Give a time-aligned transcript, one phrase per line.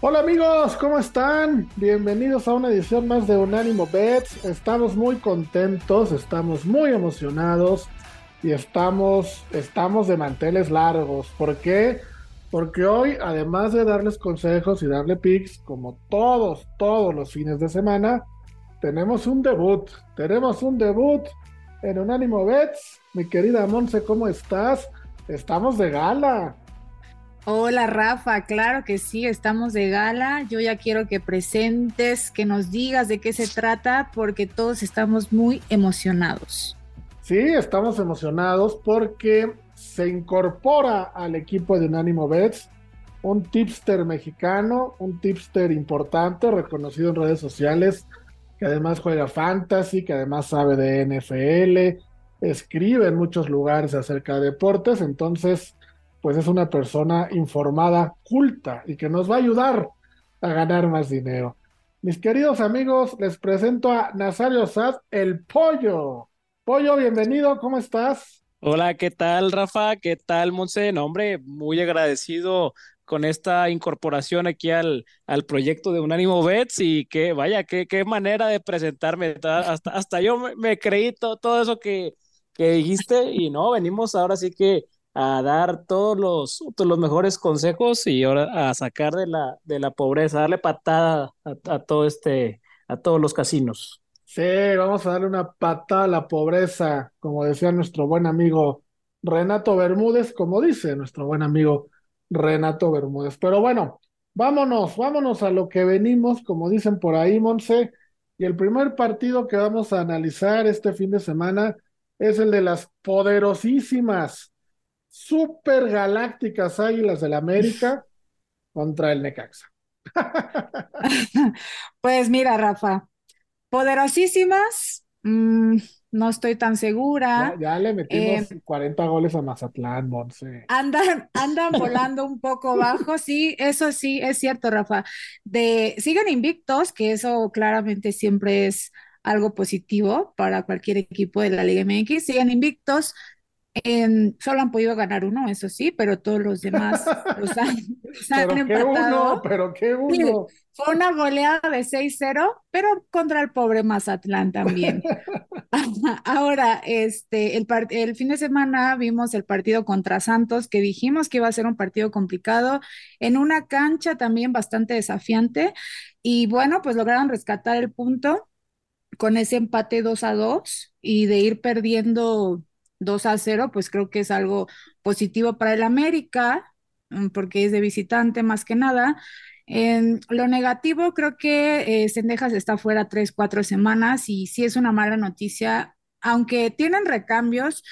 [0.00, 1.68] Hola amigos, ¿cómo están?
[1.74, 4.44] Bienvenidos a una edición más de Unánimo Bets.
[4.44, 7.88] Estamos muy contentos, estamos muy emocionados
[8.40, 11.26] y estamos, estamos de manteles largos.
[11.36, 12.00] ¿Por qué?
[12.52, 17.68] Porque hoy, además de darles consejos y darle picks, como todos, todos los fines de
[17.68, 18.22] semana,
[18.80, 19.90] tenemos un debut.
[20.14, 21.22] Tenemos un debut
[21.82, 23.00] en Unánimo Bets.
[23.14, 24.88] Mi querida Monse, ¿cómo estás?
[25.26, 26.54] Estamos de gala.
[27.44, 30.44] Hola Rafa, claro que sí, estamos de gala.
[30.50, 35.32] Yo ya quiero que presentes, que nos digas de qué se trata, porque todos estamos
[35.32, 36.76] muy emocionados.
[37.22, 42.68] Sí, estamos emocionados porque se incorpora al equipo de Unánimo Bets
[43.22, 48.06] un tipster mexicano, un tipster importante, reconocido en redes sociales,
[48.58, 52.04] que además juega fantasy, que además sabe de NFL,
[52.40, 55.76] escribe en muchos lugares acerca de deportes, entonces
[56.28, 59.88] pues es una persona informada, culta y que nos va a ayudar
[60.42, 61.56] a ganar más dinero.
[62.02, 66.28] Mis queridos amigos, les presento a Nazario Sad, el pollo.
[66.64, 68.44] Pollo, bienvenido, ¿cómo estás?
[68.60, 69.96] Hola, ¿qué tal, Rafa?
[69.96, 70.92] ¿Qué tal, Monse?
[70.92, 72.74] No, hombre, muy agradecido
[73.06, 78.04] con esta incorporación aquí al, al proyecto de Unánimo Bets y que vaya, qué, qué
[78.04, 79.36] manera de presentarme.
[79.42, 82.12] Hasta, hasta yo me, creí todo eso que,
[82.52, 88.06] que dijiste y no, venimos ahora sí que a dar todos los, los mejores consejos
[88.06, 92.96] y ahora a sacar de la, de la pobreza, darle patada a, todo este, a
[92.98, 94.02] todos los casinos.
[94.24, 94.42] Sí,
[94.76, 98.84] vamos a darle una patada a la pobreza, como decía nuestro buen amigo
[99.22, 101.88] Renato Bermúdez, como dice nuestro buen amigo
[102.30, 103.38] Renato Bermúdez.
[103.38, 104.00] Pero bueno,
[104.34, 107.92] vámonos, vámonos a lo que venimos, como dicen por ahí, Monse.
[108.36, 111.76] Y el primer partido que vamos a analizar este fin de semana
[112.18, 114.52] es el de las poderosísimas
[115.08, 118.04] super galácticas Águilas del América
[118.72, 119.66] contra el Necaxa.
[122.00, 123.08] pues mira, Rafa,
[123.68, 125.76] poderosísimas, mm,
[126.10, 127.54] no estoy tan segura.
[127.60, 130.64] Ya, le metimos 40 eh, goles a Mazatlán, Monse.
[130.68, 135.04] Andan, andan volando un poco bajo, sí, eso sí, es cierto, Rafa.
[135.44, 138.92] De, siguen invictos, que eso claramente siempre es
[139.22, 143.14] algo positivo para cualquier equipo de la Liga MX, siguen invictos,
[144.40, 147.04] solo han podido ganar uno, eso sí, pero todos los demás
[147.38, 147.76] los han,
[148.28, 148.96] pero empatado.
[148.96, 150.46] Qué uno, pero qué uno.
[150.72, 155.02] fue una goleada de 6-0, pero contra el pobre Mazatlán también.
[156.24, 161.38] Ahora, este, el, el fin de semana vimos el partido contra Santos, que dijimos que
[161.38, 162.80] iba a ser un partido complicado,
[163.20, 165.74] en una cancha también bastante desafiante,
[166.22, 168.48] y bueno, pues lograron rescatar el punto
[169.18, 172.62] con ese empate 2 a 2 y de ir perdiendo
[172.98, 174.68] 2 a 0, pues creo que es algo
[175.02, 176.72] positivo para el América,
[177.10, 179.16] mm, porque es de visitante más que nada.
[179.66, 182.10] En lo negativo, creo que eh,
[182.54, 187.84] está fuera tres, cuatro semanas y sí es una mala noticia, aunque tienen recambios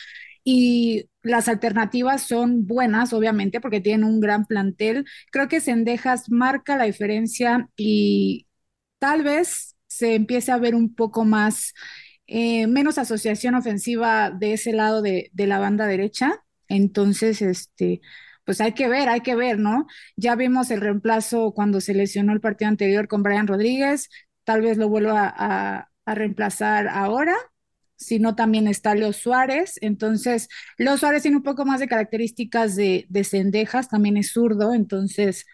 [0.44, 5.04] y las alternativas son buenas, obviamente, porque tienen un gran plantel.
[5.32, 8.46] Creo que Sendejas marca la diferencia y
[8.98, 11.74] tal vez se empiece a ver un poco más
[12.26, 16.42] eh, menos asociación ofensiva de ese lado de, la banda derecha.
[16.69, 18.00] Entonces, este,
[18.44, 19.87] pues hay que ver, hay que ver, ¿no?
[20.16, 24.09] Ya vimos el reemplazo cuando se lesionó el partido anterior con Brian Rodríguez,
[24.44, 27.34] tal vez lo vuelva a, reemplazar ahora,
[27.97, 29.76] si no también está Leo Suárez.
[29.81, 30.48] Entonces,
[30.78, 35.47] Leo Suárez tiene un poco más de características de, de cendejas, también es zurdo, entonces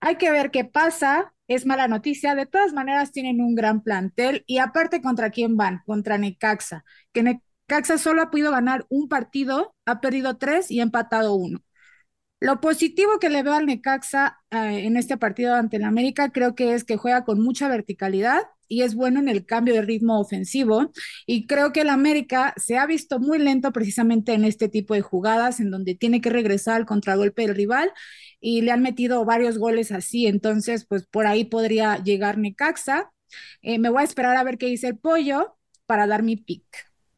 [0.00, 2.34] hay que ver qué pasa es mala noticia.
[2.34, 5.82] De todas maneras, tienen un gran plantel y aparte, ¿contra quién van?
[5.86, 10.82] Contra Necaxa, que Necaxa solo ha podido ganar un partido, ha perdido tres y ha
[10.84, 11.60] empatado uno.
[12.40, 16.54] Lo positivo que le veo al Necaxa eh, en este partido ante el América creo
[16.54, 20.20] que es que juega con mucha verticalidad y es bueno en el cambio de ritmo
[20.20, 20.92] ofensivo.
[21.26, 25.00] Y creo que el América se ha visto muy lento precisamente en este tipo de
[25.00, 27.90] jugadas, en donde tiene que regresar al contragolpe del rival
[28.46, 30.26] y le han metido varios goles así.
[30.26, 33.10] Entonces, pues por ahí podría llegar Necaxa.
[33.62, 35.56] Eh, me voy a esperar a ver qué dice el pollo
[35.86, 36.62] para dar mi pick.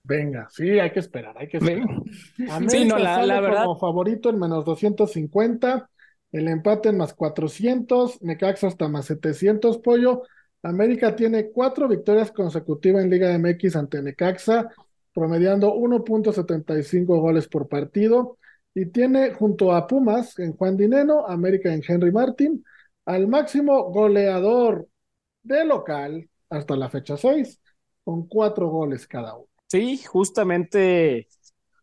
[0.05, 1.89] Venga, sí, hay que esperar, hay que esperar.
[2.69, 3.65] sí, no, la, verdad.
[3.65, 5.91] Como favorito en menos 250,
[6.31, 10.23] el empate en más 400, Necaxa hasta más 700, pollo.
[10.63, 14.69] América tiene cuatro victorias consecutivas en Liga MX ante Necaxa,
[15.13, 18.39] promediando 1.75 goles por partido.
[18.77, 22.63] Y tiene junto a Pumas en Juan Dineno, América en Henry Martin,
[23.07, 24.87] al máximo goleador
[25.43, 27.59] de local hasta la fecha 6,
[28.05, 29.47] con cuatro goles cada uno.
[29.67, 31.27] Sí, justamente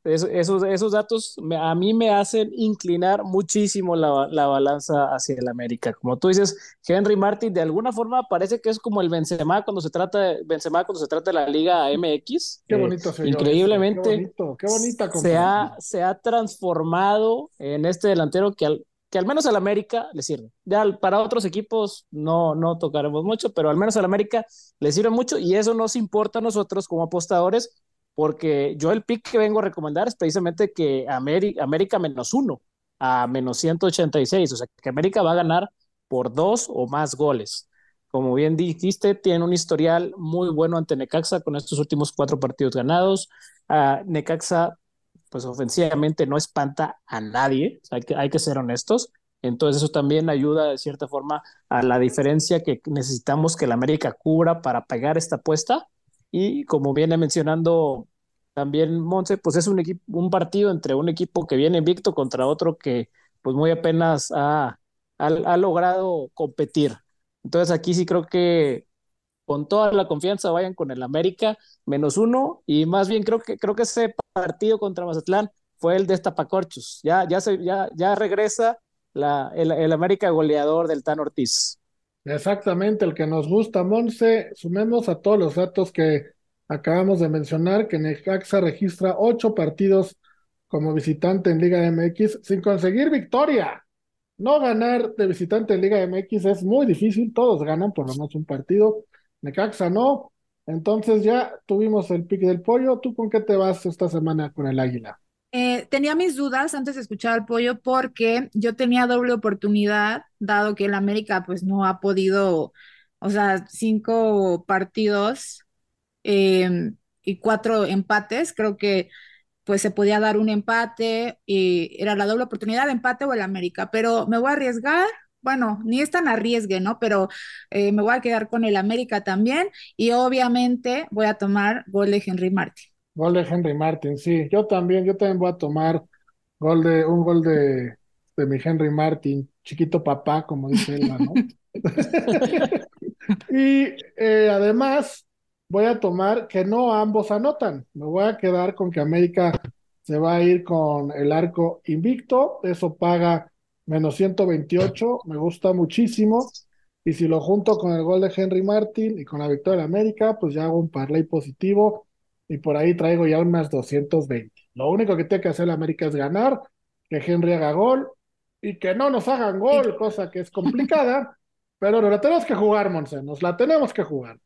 [0.03, 5.93] esos, esos datos a mí me hacen inclinar muchísimo la, la, balanza hacia el América.
[5.93, 9.79] Como tú dices, Henry Martin de alguna forma parece que es como el Benzema cuando
[9.79, 12.63] se trata de, Benzema cuando se trata de la Liga MX.
[12.67, 18.65] Qué bonito eh, Increíblemente qué, bonita se ha, se ha transformado en este delantero que
[18.65, 20.51] al, que al menos al América le sirve.
[20.65, 24.45] Ya para otros equipos no, no tocaremos mucho, pero al menos al América
[24.79, 27.83] le sirve mucho y eso nos importa a nosotros como apostadores
[28.15, 32.61] porque yo el pick que vengo a recomendar es precisamente que América, menos uno
[32.99, 35.69] a menos 186, o sea que América va a ganar
[36.07, 37.69] por dos o más goles.
[38.09, 42.75] Como bien dijiste, tiene un historial muy bueno ante Necaxa con estos últimos cuatro partidos
[42.75, 43.29] ganados.
[43.67, 44.77] Uh, Necaxa,
[45.29, 49.11] pues ofensivamente no espanta a nadie, hay, que, hay que ser honestos.
[49.41, 54.13] Entonces eso también ayuda de cierta forma a la diferencia que necesitamos que la América
[54.13, 55.89] cubra para pegar esta apuesta
[56.33, 58.07] y como viene mencionando
[58.53, 62.47] también Monse, pues es un, equipo, un partido entre un equipo que viene invicto contra
[62.47, 63.09] otro que
[63.43, 64.79] pues muy apenas ha,
[65.19, 66.97] ha, logrado competir.
[67.43, 68.87] Entonces aquí sí creo que
[69.45, 73.57] con toda la confianza vayan con el América menos uno y más bien creo que
[73.57, 76.99] creo que ese partido contra Mazatlán fue el de Estapacorchos.
[77.03, 78.79] Ya, ya, se, ya, ya regresa
[79.13, 81.79] el, el América goleador del Tan Ortiz.
[82.25, 84.51] Exactamente, el que nos gusta, Monse.
[84.55, 86.27] Sumemos a todos los datos que
[86.69, 90.15] acabamos de mencionar, que Necaxa registra ocho partidos
[90.67, 93.85] como visitante en Liga MX sin conseguir victoria.
[94.37, 98.35] No ganar de visitante en Liga MX es muy difícil, todos ganan por lo menos
[98.35, 99.05] un partido.
[99.41, 100.31] Necaxa no.
[100.65, 102.99] Entonces ya tuvimos el pick del pollo.
[102.99, 105.19] ¿Tú con qué te vas esta semana con el Águila?
[105.55, 110.73] Eh, tenía mis dudas antes de escuchar al pollo porque yo tenía doble oportunidad, dado
[110.75, 112.73] que el América pues no ha podido,
[113.19, 115.63] o sea, cinco partidos
[116.23, 119.09] em, y cuatro empates, creo que
[119.65, 123.91] pues se podía dar un empate y era la doble oportunidad empate o el América,
[123.91, 125.07] pero me voy a arriesgar.
[125.41, 126.99] Bueno, ni es tan arriesgue, ¿no?
[126.99, 127.29] Pero
[127.71, 132.11] eh, me voy a quedar con el América también y obviamente voy a tomar gol
[132.11, 132.92] de Henry Martin.
[133.15, 134.47] Gol de Henry Martin, sí.
[134.51, 136.03] Yo también, yo también voy a tomar
[136.59, 137.95] gol de, un gol de,
[138.37, 141.33] de mi Henry Martin, chiquito papá, como dice él, ¿no?
[143.49, 143.87] y
[144.17, 145.25] eh, además
[145.69, 147.85] voy a tomar que no ambos anotan.
[147.93, 149.51] Me voy a quedar con que América
[150.01, 152.59] se va a ir con el arco invicto.
[152.63, 153.51] Eso paga
[153.85, 155.19] menos 128.
[155.25, 156.51] Me gusta muchísimo.
[157.05, 159.85] Y si lo junto con el gol de Henry Martin y con la victoria de
[159.85, 162.07] América, pues ya hago un parlay positivo
[162.47, 164.53] y por ahí traigo ya unas 220.
[164.75, 166.59] Lo único que tiene que hacer la América es ganar,
[167.09, 168.09] que Henry haga gol
[168.61, 171.37] y que no nos hagan gol, cosa que es complicada,
[171.79, 174.37] pero no la tenemos que jugar, Monse, nos la tenemos que jugar.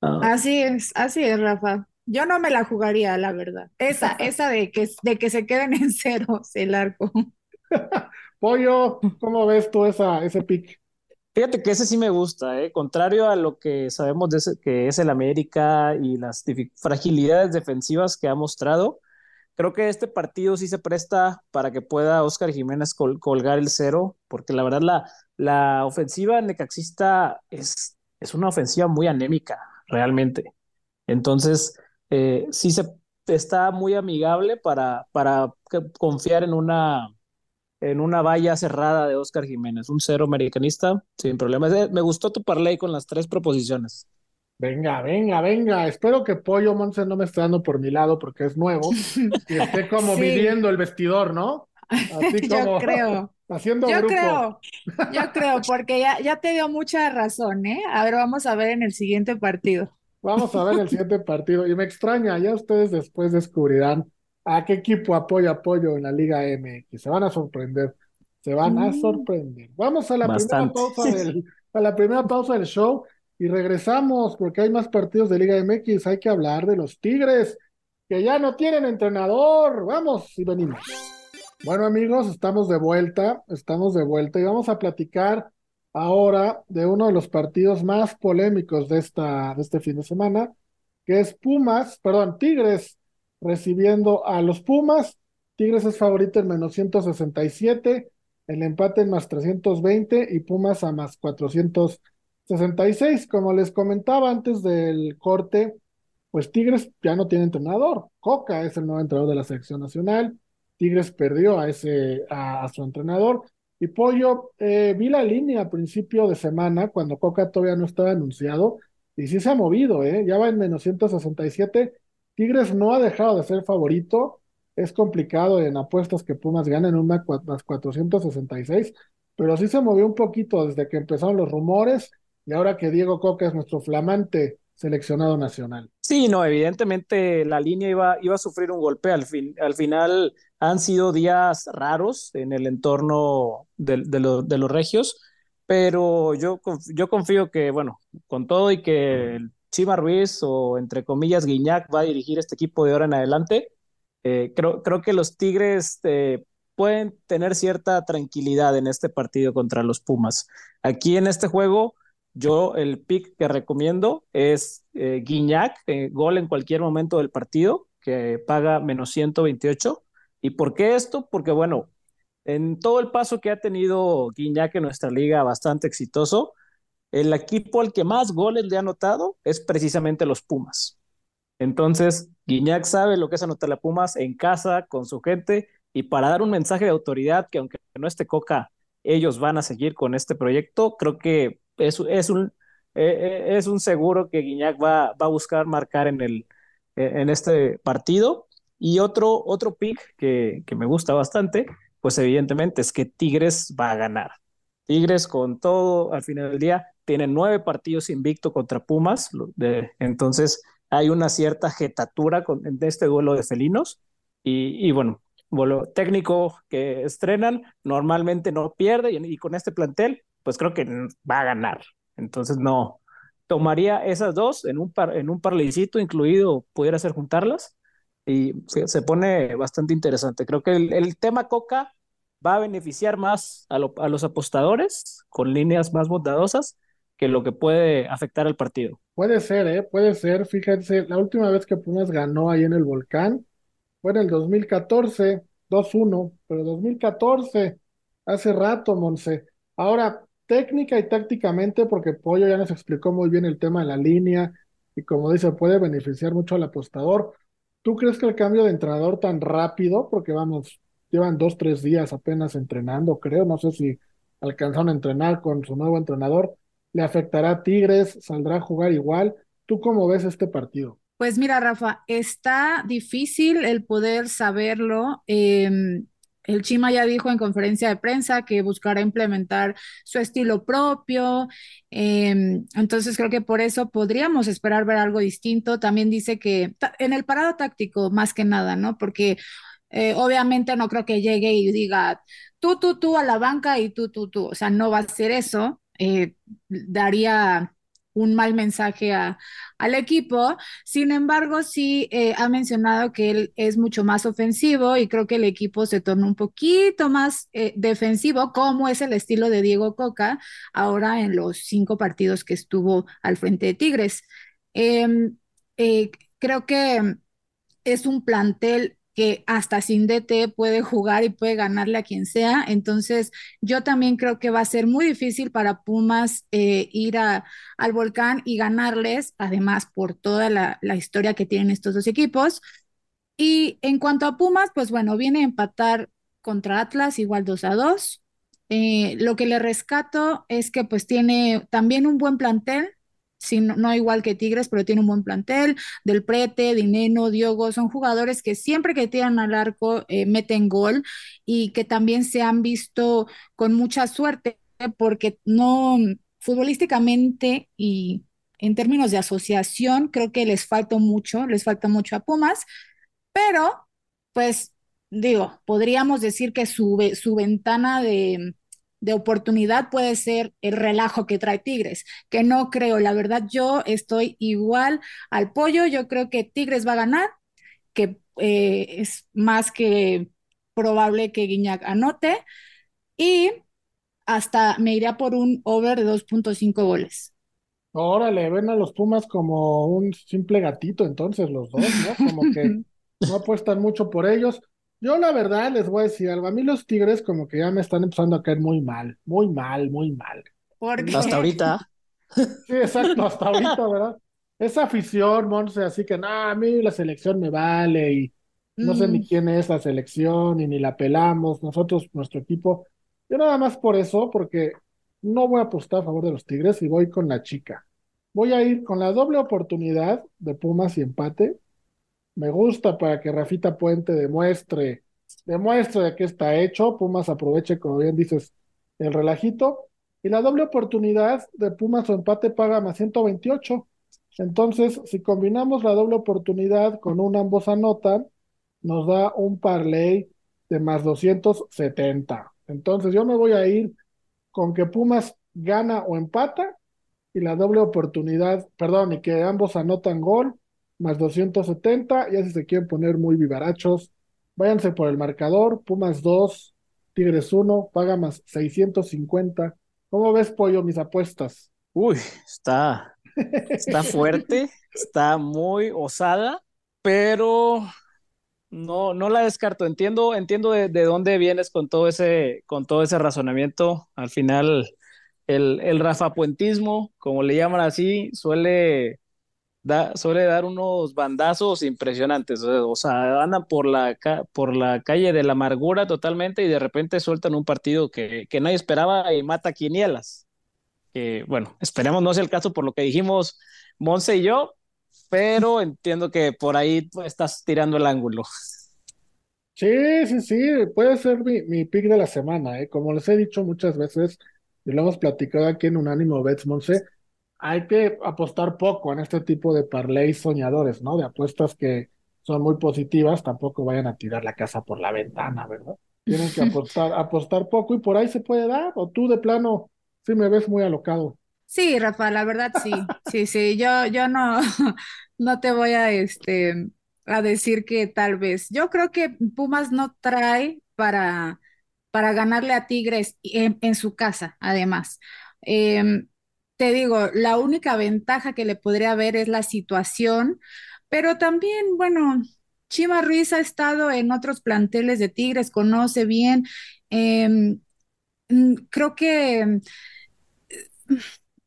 [0.00, 0.20] Ah.
[0.22, 1.88] Así es, así es, Rafa.
[2.04, 3.70] Yo no me la jugaría, la verdad.
[3.78, 7.10] Esa, esa de que, de que se queden en ceros el arco.
[8.38, 10.78] Pollo, ¿cómo ves tú esa, ese pick?
[11.36, 12.72] Fíjate que ese sí me gusta, ¿eh?
[12.72, 16.42] contrario a lo que sabemos de ese, que es el América y las
[16.76, 19.00] fragilidades defensivas que ha mostrado.
[19.56, 24.16] Creo que este partido sí se presta para que pueda Oscar Jiménez colgar el cero,
[24.28, 30.54] porque la verdad la, la ofensiva necaxista es, es una ofensiva muy anémica, realmente.
[31.06, 31.78] Entonces,
[32.10, 32.84] eh, sí se
[33.26, 35.52] está muy amigable para, para
[35.98, 37.08] confiar en una
[37.80, 41.72] en una valla cerrada de Oscar Jiménez, un cero americanista, sin problemas.
[41.72, 44.06] Eh, me gustó tu parlay con las tres proposiciones.
[44.58, 45.86] Venga, venga, venga.
[45.86, 48.90] Espero que Pollo Monse no me esté dando por mi lado porque es nuevo
[49.48, 51.68] y esté como midiendo el vestidor, ¿no?
[51.88, 53.32] Así como yo creo.
[53.48, 54.08] haciendo yo grupo.
[54.08, 54.60] creo,
[55.12, 57.82] yo creo, porque ya, ya te dio mucha razón, ¿eh?
[57.92, 59.96] A ver, vamos a ver en el siguiente partido.
[60.22, 61.66] Vamos a ver el siguiente partido.
[61.66, 64.10] Y me extraña, ya ustedes después descubrirán
[64.48, 67.02] ¿A qué equipo apoyo apoyo en la Liga MX?
[67.02, 67.96] Se van a sorprender.
[68.40, 69.00] Se van a mm.
[69.00, 69.70] sorprender.
[69.74, 73.04] Vamos a la primera pausa del, a la primera pausa del show
[73.38, 76.06] y regresamos porque hay más partidos de Liga MX.
[76.06, 77.58] Hay que hablar de los Tigres
[78.08, 79.84] que ya no tienen entrenador.
[79.84, 80.80] Vamos y venimos.
[81.64, 85.50] Bueno amigos, estamos de vuelta, estamos de vuelta y vamos a platicar
[85.92, 90.52] ahora de uno de los partidos más polémicos de, esta, de este fin de semana,
[91.04, 92.95] que es Pumas, perdón, Tigres
[93.40, 95.18] recibiendo a los Pumas.
[95.56, 98.10] Tigres es favorito en menos 167,
[98.46, 102.00] el empate en más 320 y Pumas a más 400
[102.46, 105.74] 66, como les comentaba antes del corte,
[106.30, 108.08] pues Tigres ya no tiene entrenador.
[108.20, 110.38] Coca es el nuevo entrenador de la selección nacional.
[110.76, 113.42] Tigres perdió a ese a, su entrenador.
[113.80, 118.12] Y Pollo, eh, vi la línea a principio de semana cuando Coca todavía no estaba
[118.12, 118.78] anunciado
[119.16, 120.24] y sí se ha movido, ¿eh?
[120.26, 121.94] ya va en menos 167.
[122.36, 124.40] Tigres no ha dejado de ser favorito.
[124.76, 127.22] Es complicado en apuestas que Pumas ganen un más
[127.64, 128.92] 466,
[129.34, 132.10] pero sí se movió un poquito desde que empezaron los rumores
[132.44, 135.90] y ahora que Diego Coca es nuestro flamante seleccionado nacional.
[136.02, 139.10] Sí, no, evidentemente la línea iba, iba a sufrir un golpe.
[139.10, 145.18] Al, fin, al final han sido días raros en el entorno de, los regios,
[145.64, 146.60] pero yo,
[146.94, 149.40] yo confío que, bueno, con todo y que
[149.76, 153.72] Chima Ruiz o entre comillas Guiñac va a dirigir este equipo de ahora en adelante,
[154.24, 159.82] eh, creo, creo que los Tigres eh, pueden tener cierta tranquilidad en este partido contra
[159.82, 160.48] los Pumas.
[160.82, 161.94] Aquí en este juego
[162.32, 167.88] yo el pick que recomiendo es eh, Guiñac, eh, gol en cualquier momento del partido,
[168.00, 170.04] que paga menos 128.
[170.42, 171.28] ¿Y por qué esto?
[171.30, 171.90] Porque bueno,
[172.44, 176.54] en todo el paso que ha tenido Guiñac en nuestra liga, bastante exitoso,
[177.12, 180.98] el equipo al que más goles le ha anotado es precisamente los Pumas.
[181.58, 186.04] Entonces, Guiñac sabe lo que es anotar a Pumas en casa, con su gente, y
[186.04, 188.70] para dar un mensaje de autoridad que aunque no esté Coca,
[189.02, 192.52] ellos van a seguir con este proyecto, creo que es, es, un,
[192.94, 196.46] eh, eh, es un seguro que Guiñac va, va a buscar marcar en, el,
[196.96, 198.48] eh, en este partido.
[198.78, 201.66] Y otro, otro pick que, que me gusta bastante,
[202.00, 204.32] pues evidentemente es que Tigres va a ganar.
[204.86, 210.62] Tigres con todo, al final del día, tiene nueve partidos invicto contra Pumas, de, entonces
[210.90, 214.00] hay una cierta jetatura con, en este duelo de felinos.
[214.42, 215.20] Y, y bueno,
[215.94, 220.84] técnico que estrenan normalmente no pierde y, y, con este plantel pues creo que
[221.28, 221.82] va a ganar.
[222.16, 223.00] Entonces no,
[223.46, 227.76] tomaría esas dos en un, par, en un parlecito incluido, pudiera ser juntarlas
[228.24, 230.46] y se, se pone bastante interesante.
[230.46, 231.94] Creo que el, el, tema Coca
[232.44, 236.76] va a beneficiar más a, lo, a los apostadores con líneas más bondadosas
[237.16, 239.00] que lo que puede afectar al partido.
[239.14, 239.82] Puede ser, ¿eh?
[239.82, 240.46] Puede ser.
[240.46, 243.46] Fíjense, la última vez que Pumas ganó ahí en el Volcán
[244.02, 247.78] fue en el 2014, 2-1, pero 2014,
[248.26, 249.46] hace rato, Monse.
[249.76, 253.96] Ahora, técnica y tácticamente, porque Pollo ya nos explicó muy bien el tema de la
[253.96, 254.52] línea
[254.94, 257.34] y como dice, puede beneficiar mucho al apostador.
[257.82, 260.80] ¿Tú crees que el cambio de entrenador tan rápido, porque vamos,
[261.10, 263.98] llevan dos, tres días apenas entrenando, creo, no sé si
[264.40, 266.56] alcanzaron a entrenar con su nuevo entrenador,
[266.96, 269.34] le afectará a Tigres, saldrá a jugar igual?
[269.66, 270.98] ¿Tú cómo ves este partido?
[271.18, 275.22] Pues mira, Rafa, está difícil el poder saberlo.
[275.26, 275.70] Eh,
[276.44, 279.74] el Chima ya dijo en conferencia de prensa que buscará implementar
[280.04, 281.48] su estilo propio,
[281.90, 285.78] eh, entonces creo que por eso podríamos esperar ver algo distinto.
[285.78, 288.96] También dice que en el parado táctico, más que nada, ¿no?
[288.96, 289.36] Porque
[289.90, 292.22] eh, obviamente no creo que llegue y diga
[292.58, 295.08] tú, tú, tú a la banca y tú, tú, tú, o sea, no va a
[295.08, 295.80] ser eso.
[295.98, 296.34] Eh,
[296.68, 297.72] daría
[298.14, 299.38] un mal mensaje a,
[299.78, 300.56] al equipo.
[300.84, 305.36] Sin embargo, sí eh, ha mencionado que él es mucho más ofensivo y creo que
[305.36, 309.94] el equipo se torna un poquito más eh, defensivo, como es el estilo de Diego
[309.96, 310.38] Coca
[310.72, 314.22] ahora en los cinco partidos que estuvo al frente de Tigres.
[314.72, 315.36] Em,
[316.38, 317.16] creo que
[317.84, 322.64] es un plantel que hasta sin DT puede jugar y puede ganarle a quien sea.
[322.68, 323.32] Entonces,
[323.62, 328.42] yo también creo que va a ser muy difícil para Pumas eh, ir al volcán
[328.44, 332.60] y ganarles, además por toda la, la, historia que tienen estos dos equipos.
[333.38, 336.10] Y en cuanto a Pumas, pues bueno, viene a empatar
[336.42, 338.22] contra Atlas igual 2 a 2.
[338.68, 342.95] Eh, lo que le rescato es que pues tiene también un buen plantel,
[343.60, 348.42] no, igual que Tigres, pero tiene un buen plantel, Del Prete, Dineno, Diogo, son jugadores
[348.42, 351.02] que siempre que tiran al arco eh, meten gol
[351.44, 354.58] y que también se han visto con mucha suerte
[354.98, 355.98] porque no
[356.40, 358.24] futbolísticamente y
[358.58, 362.64] en términos de asociación creo que les falta mucho, les falta mucho a Pumas,
[363.32, 363.86] pero
[364.32, 364.74] pues
[365.10, 368.54] digo, podríamos decir que su, su ventana de
[369.00, 373.82] de oportunidad puede ser el relajo que trae Tigres, que no creo, la verdad yo
[373.86, 375.00] estoy igual
[375.30, 377.30] al pollo, yo creo que Tigres va a ganar,
[377.94, 380.28] que eh, es más que
[380.74, 382.38] probable que Guiñac anote
[383.16, 383.50] y
[384.26, 387.34] hasta me iría por un over de 2.5 goles.
[387.92, 392.18] Órale, ven a los Pumas como un simple gatito entonces los dos, ¿no?
[392.18, 392.78] Como que
[393.20, 394.60] no apuestan mucho por ellos.
[395.00, 397.70] Yo la verdad les voy a decir algo, a mí los Tigres como que ya
[397.70, 400.42] me están empezando a caer muy mal, muy mal, muy mal.
[400.78, 401.16] ¿Por qué?
[401.18, 401.90] Hasta ahorita.
[402.66, 404.18] Sí, exacto, hasta ahorita, ¿verdad?
[404.58, 408.34] Esa afición, Monse, así que, no, a mí la selección me vale y
[408.80, 412.86] no sé ni Mm, quién es la selección y ni la pelamos, nosotros, nuestro equipo.
[413.28, 414.72] Yo nada más por eso, porque
[415.22, 417.86] no voy a apostar a favor de los Tigres y voy con la chica.
[418.32, 421.58] Voy a ir con la doble oportunidad de Pumas y empate.
[422.36, 425.04] Me gusta para que Rafita Puente demuestre,
[425.46, 426.96] demuestre de qué está hecho.
[426.98, 428.52] Pumas aproveche, como bien dices,
[428.98, 429.88] el relajito.
[430.22, 433.86] Y la doble oportunidad de Pumas o empate paga más 128.
[434.38, 438.26] Entonces, si combinamos la doble oportunidad con un ambos anotan,
[438.82, 440.30] nos da un parlay
[440.68, 442.52] de más 270.
[442.66, 443.92] Entonces, yo me voy a ir
[444.50, 446.76] con que Pumas gana o empata
[447.32, 450.54] y la doble oportunidad, perdón, y que ambos anotan gol,
[450.98, 454.10] más 270, ya si se quieren poner muy vivarachos,
[454.56, 456.74] váyanse por el marcador, Pumas 2,
[457.14, 459.76] Tigres 1, paga más 650.
[460.10, 461.70] ¿Cómo ves, Pollo, mis apuestas?
[461.92, 463.16] Uy, está,
[463.76, 466.62] está fuerte, está muy osada,
[467.02, 467.86] pero
[468.70, 469.86] no, no la descarto.
[469.86, 474.08] Entiendo, entiendo de, de dónde vienes con todo ese, con todo ese razonamiento.
[474.16, 474.88] Al final,
[475.46, 479.20] el, el rafapuentismo, como le llaman así, suele,
[479.86, 482.62] da, suele dar unos bandazos impresionantes.
[482.62, 484.18] O sea, andan por la,
[484.52, 488.60] por la calle de la amargura totalmente y de repente sueltan un partido que, que
[488.60, 490.46] nadie esperaba y mata quinielas.
[491.14, 493.58] Que, bueno, esperemos no sea el caso por lo que dijimos
[493.98, 494.74] Monse y yo,
[495.30, 498.42] pero entiendo que por ahí estás tirando el ángulo.
[499.74, 500.56] Sí, sí, sí,
[500.94, 502.88] puede ser mi, mi pick de la semana, ¿eh?
[502.88, 504.38] Como les he dicho muchas veces,
[504.86, 507.02] y lo hemos platicado aquí en Unánimo Bets, Monse,
[507.58, 511.16] hay que apostar poco en este tipo de parlays soñadores, ¿no?
[511.16, 512.10] De apuestas que
[512.42, 515.96] son muy positivas, tampoco vayan a tirar la casa por la ventana, ¿verdad?
[516.26, 519.90] Tienen que apostar, apostar poco y por ahí se puede dar, o tú de plano,
[520.24, 521.36] sí me ves muy alocado.
[521.66, 524.60] Sí, Rafa, la verdad sí, sí, sí, yo, yo no,
[525.38, 526.88] no te voy a, este,
[527.26, 528.68] a decir que tal vez.
[528.70, 531.60] Yo creo que Pumas no trae para,
[532.10, 535.20] para ganarle a Tigres en, en su casa, además.
[535.62, 536.28] Em,
[536.76, 540.60] te digo, la única ventaja que le podría haber es la situación,
[541.08, 542.42] pero también, bueno,
[542.90, 546.64] Chima Ruiz ha estado en otros planteles de Tigres, conoce bien.
[547.10, 547.80] em,
[548.50, 549.80] mm, creo que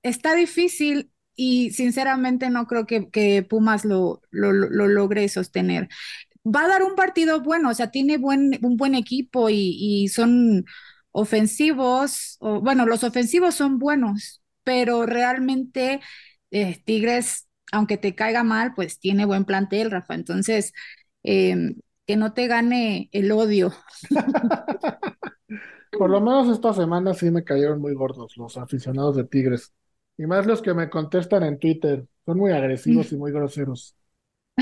[0.03, 5.87] está difícil y sinceramente no creo que, Pumas lo, lo, lo- lo logre sostener.
[6.45, 10.65] Va a dar un partido bueno, o sea, tiene un buen equipo y, son
[11.11, 14.38] ofensivos, bueno, los ofensivos son buenos,
[14.69, 15.99] pero realmente
[16.51, 20.13] eh, Tigres, aunque te caiga mal, pues tiene buen plantel, Rafa.
[20.13, 20.73] Entonces,
[21.23, 21.55] eh,
[22.05, 23.73] que no te gane el odio.
[25.95, 29.73] Por lo menos esta semana sí me cayeron muy gordos los aficionados de Tigres.
[30.17, 32.05] Y más los que me contestan en Twitter.
[32.25, 33.95] Son muy agresivos y muy groseros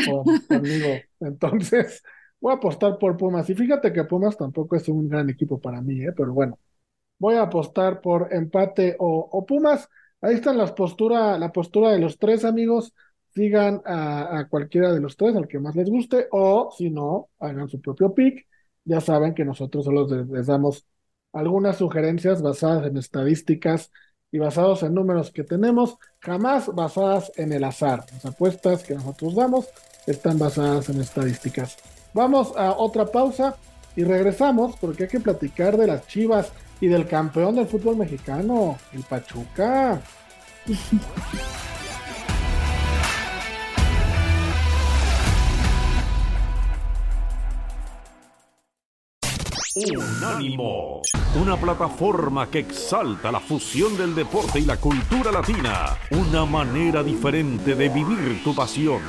[0.04, 1.08] con- conmigo.
[1.20, 2.04] Entonces,
[2.42, 3.50] voy a apostar por Pumas.
[3.50, 6.14] Y fíjate que Pumas tampoco es un gran equipo para mí, ¿eh?
[6.16, 6.60] Pero bueno,
[7.20, 9.90] voy a apostar por empate o, Pumas.
[10.22, 12.94] Ahí están las postura, la postura de los tres amigos.
[13.34, 17.30] Sigan a, a cualquiera de los tres, al que más les guste, o si no,
[17.40, 18.48] hagan su propio pick.
[18.84, 20.88] Ya saben que nosotros solo les, les damos
[21.34, 23.92] algunas sugerencias basadas en estadísticas
[24.32, 28.06] y basados en números que tenemos, jamás basadas en el azar.
[28.12, 29.68] Las apuestas que nosotros damos
[30.06, 31.78] están basadas en estadísticas.
[32.14, 33.56] Vamos a otra pausa
[33.96, 38.78] y regresamos porque hay que platicar de las Chivas y del campeón del fútbol mexicano,
[38.94, 40.02] el Pachuca.
[49.76, 51.02] Unánimo,
[51.40, 57.76] una plataforma que exalta la fusión del deporte y la cultura latina, una manera diferente
[57.76, 59.02] de vivir tu pasión.